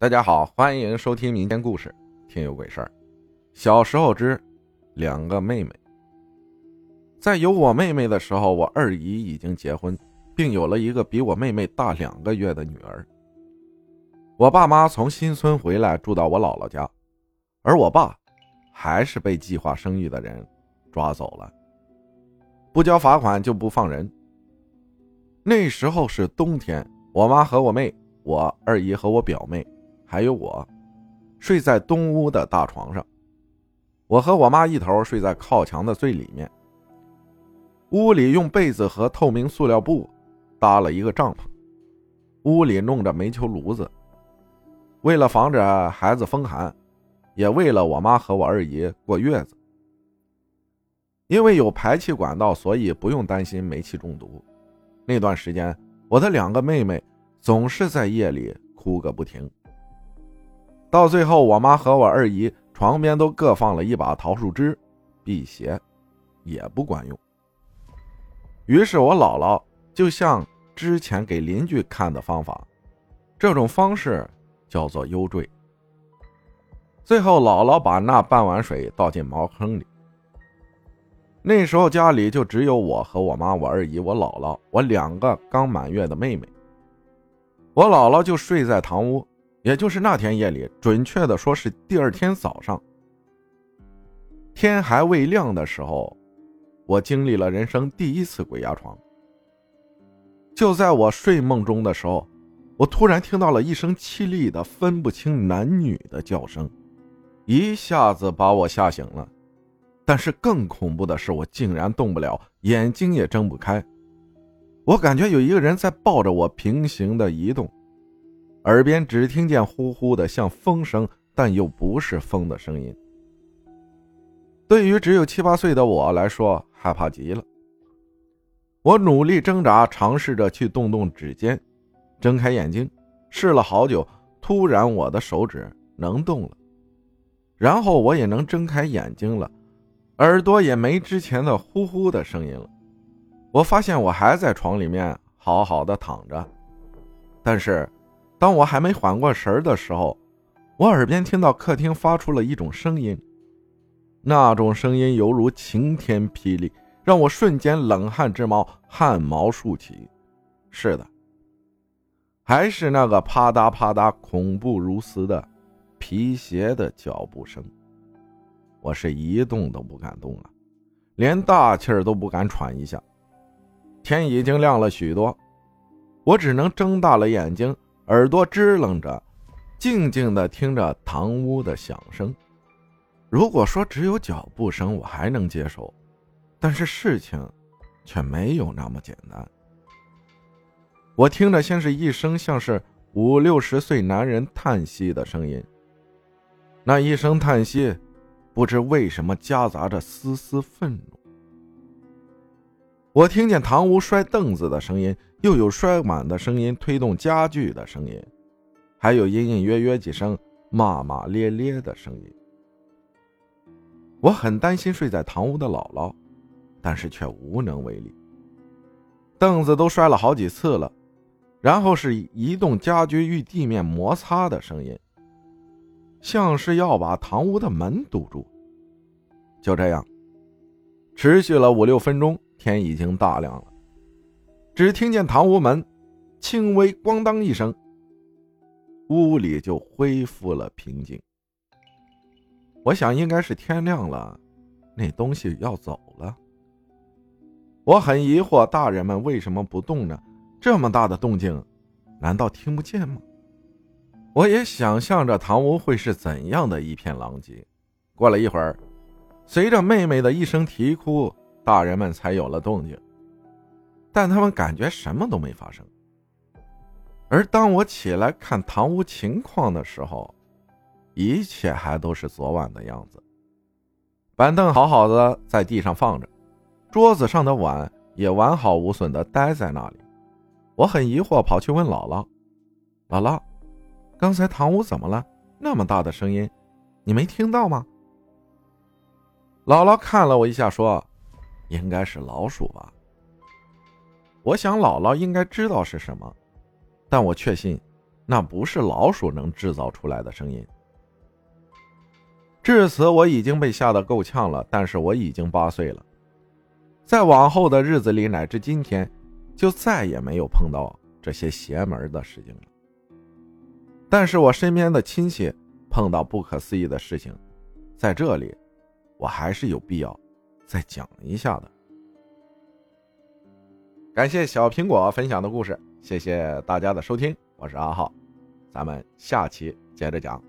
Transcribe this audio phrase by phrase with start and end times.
[0.00, 1.94] 大家好，欢迎收听民间故事
[2.32, 2.86] 《听有鬼事儿》。
[3.52, 4.42] 小时候之
[4.94, 5.70] 两个妹妹，
[7.20, 9.94] 在有我妹妹的时候，我二姨已经结婚，
[10.34, 13.06] 并有了一个比我妹妹大两个月的女儿。
[14.38, 16.88] 我爸妈从新村回来，住到我姥姥家，
[17.60, 18.16] 而我爸
[18.72, 20.42] 还是被计划生育的人
[20.90, 21.52] 抓走了，
[22.72, 24.10] 不交罚款就不放人。
[25.42, 26.82] 那时候是冬天，
[27.12, 29.62] 我妈和我妹，我二姨和我表妹。
[30.12, 30.66] 还有我，
[31.38, 33.06] 睡在东屋的大床上。
[34.08, 36.50] 我和我妈一头睡在靠墙的最里面。
[37.90, 40.10] 屋里用被子和透明塑料布
[40.58, 41.36] 搭了一个帐篷，
[42.42, 43.88] 屋里弄着煤球炉子。
[45.02, 45.60] 为了防止
[45.90, 46.74] 孩子风寒，
[47.36, 49.56] 也为了我妈和我二姨过月子。
[51.28, 54.44] 因为有排气管道，所以不用担心煤气中毒。
[55.06, 55.72] 那段时间，
[56.08, 57.00] 我的两个妹妹
[57.40, 59.48] 总是在夜里哭个不停。
[60.90, 64.76] 到最后，我妈和我二姨床边都各放了一把桃树枝，
[65.22, 65.78] 辟邪，
[66.42, 67.18] 也不管用。
[68.66, 69.62] 于是我姥姥
[69.94, 72.66] 就像之前给邻居看的方法，
[73.38, 74.28] 这种方式
[74.68, 75.48] 叫做幽坠。
[77.04, 79.86] 最后，姥姥把那半碗水倒进茅坑里。
[81.42, 86.46] 那时候家里就只有我和我妈、我二姨、我姥姥、我两个刚满月的妹妹。
[87.74, 89.26] 我姥姥就睡在堂屋。
[89.62, 92.80] 也就是那天夜里，准确的说是第二天早上，
[94.54, 96.16] 天还未亮的时候，
[96.86, 98.96] 我经历了人生第一次鬼压床。
[100.56, 102.26] 就在我睡梦中的时候，
[102.76, 106.68] 我突然听到了一声凄厉的、分不清男女的叫声，
[107.44, 109.28] 一下子把我吓醒了。
[110.06, 113.84] 但是更恐怖的是，我竟然动不了，眼睛也睁不开。
[114.84, 117.70] 我感觉有一个人在抱着我平行的移动。
[118.64, 122.94] 耳边只听见呼呼的像风声，但又不是风的声音。
[124.68, 127.42] 对于只有七八岁的我来说，害怕极了。
[128.82, 131.58] 我努力挣扎，尝试着去动动指尖，
[132.20, 132.88] 睁开眼睛，
[133.30, 134.06] 试了好久。
[134.42, 136.50] 突然，我的手指能动了，
[137.56, 139.50] 然后我也能睁开眼睛了，
[140.18, 142.68] 耳朵也没之前的呼呼的声音了。
[143.52, 146.46] 我发现我还在床里面好好的躺着，
[147.42, 147.88] 但是。
[148.40, 150.16] 当我还没缓过神的时候，
[150.78, 153.20] 我耳边听到客厅发出了一种声音，
[154.22, 156.72] 那种声音犹如晴天霹雳，
[157.04, 160.08] 让我瞬间冷汗直冒，汗毛竖起。
[160.70, 161.06] 是的，
[162.42, 165.46] 还是那个啪嗒啪嗒、恐怖如斯的
[165.98, 167.62] 皮鞋的脚步声。
[168.80, 170.44] 我是一动都不敢动了，
[171.16, 172.98] 连大气儿都不敢喘一下。
[174.02, 175.36] 天已经亮了许多，
[176.24, 177.76] 我只能睁大了眼睛。
[178.10, 179.22] 耳朵支棱着，
[179.78, 182.34] 静静的听着堂屋的响声。
[183.28, 185.94] 如果说只有脚步声，我还能接受，
[186.58, 187.48] 但是事情
[188.04, 189.48] 却没有那么简单。
[191.14, 192.82] 我听着，先是一声像是
[193.12, 195.62] 五六十岁男人叹息的声音，
[196.82, 197.96] 那一声叹息，
[198.52, 201.19] 不知为什么夹杂着丝丝愤怒。
[203.12, 205.16] 我听见堂屋摔凳子的声音。
[205.42, 208.22] 又有摔碗的声音，推动家具的声音，
[208.98, 210.36] 还有隐隐约约几声
[210.70, 212.30] 骂骂咧咧的声音。
[214.20, 216.14] 我很担心睡在堂屋的姥姥，
[216.82, 218.14] 但是却无能为力。
[219.38, 220.92] 凳子都摔了好几次了，
[221.62, 224.94] 然后是移动家居与地面摩擦的声音，
[226.20, 228.46] 像是要把堂屋的门堵住。
[229.62, 230.04] 就这样，
[231.16, 233.64] 持续了五六分钟，天已经大亮了。
[234.74, 235.82] 只听见堂屋门
[236.40, 237.74] 轻微“咣当”一声，
[239.08, 241.18] 屋里就恢复了平静。
[242.84, 244.38] 我想应该是天亮了，
[244.94, 246.36] 那东西要走了。
[247.84, 250.22] 我很疑惑，大人们为什么不动呢？
[250.60, 251.64] 这么大的动静，
[252.20, 253.16] 难道听不见吗？
[254.34, 257.66] 我也想象着堂屋会是怎样的一片狼藉。
[258.14, 258.78] 过了一会儿，
[259.46, 261.34] 随着妹妹的一声啼哭，
[261.70, 262.98] 大人们才有了动静。
[264.12, 265.86] 但他们感觉什么都没发生。
[267.28, 270.34] 而当我起来看堂屋情况的时候，
[271.14, 273.22] 一切还都是昨晚的样子。
[274.34, 276.28] 板凳好好的在地上放着，
[276.90, 280.00] 桌子上的碗也完好无损的待在那里。
[280.74, 282.26] 我很疑惑，跑去问姥姥
[283.08, 283.40] ：“姥姥，
[284.18, 285.24] 刚才堂屋怎么了？
[285.60, 286.50] 那么大的声音，
[287.04, 287.86] 你没听到吗？”
[289.66, 291.06] 姥姥看了我一下，说
[291.70, 292.92] ：“应该是老鼠吧。”
[294.44, 296.36] 我想姥姥应该知道是什么，
[297.08, 297.80] 但我确信，
[298.26, 300.66] 那不是老鼠能制造出来的声音。
[302.62, 304.66] 至此，我已经被吓得够呛了。
[304.70, 306.04] 但是我已经八岁了，
[307.04, 309.10] 在往后的日子里，乃至今天，
[309.56, 312.60] 就再也没有碰到这些邪门的事情了。
[314.08, 315.52] 但是我身边的亲戚
[315.88, 317.34] 碰到不可思议的事情，
[317.96, 318.54] 在这里，
[319.18, 320.18] 我还是有必要
[320.70, 321.68] 再讲一下的。
[324.14, 328.12] 感谢小苹果分享的故事，谢谢大家的收听，我是阿浩，
[328.72, 330.40] 咱们下期接着讲。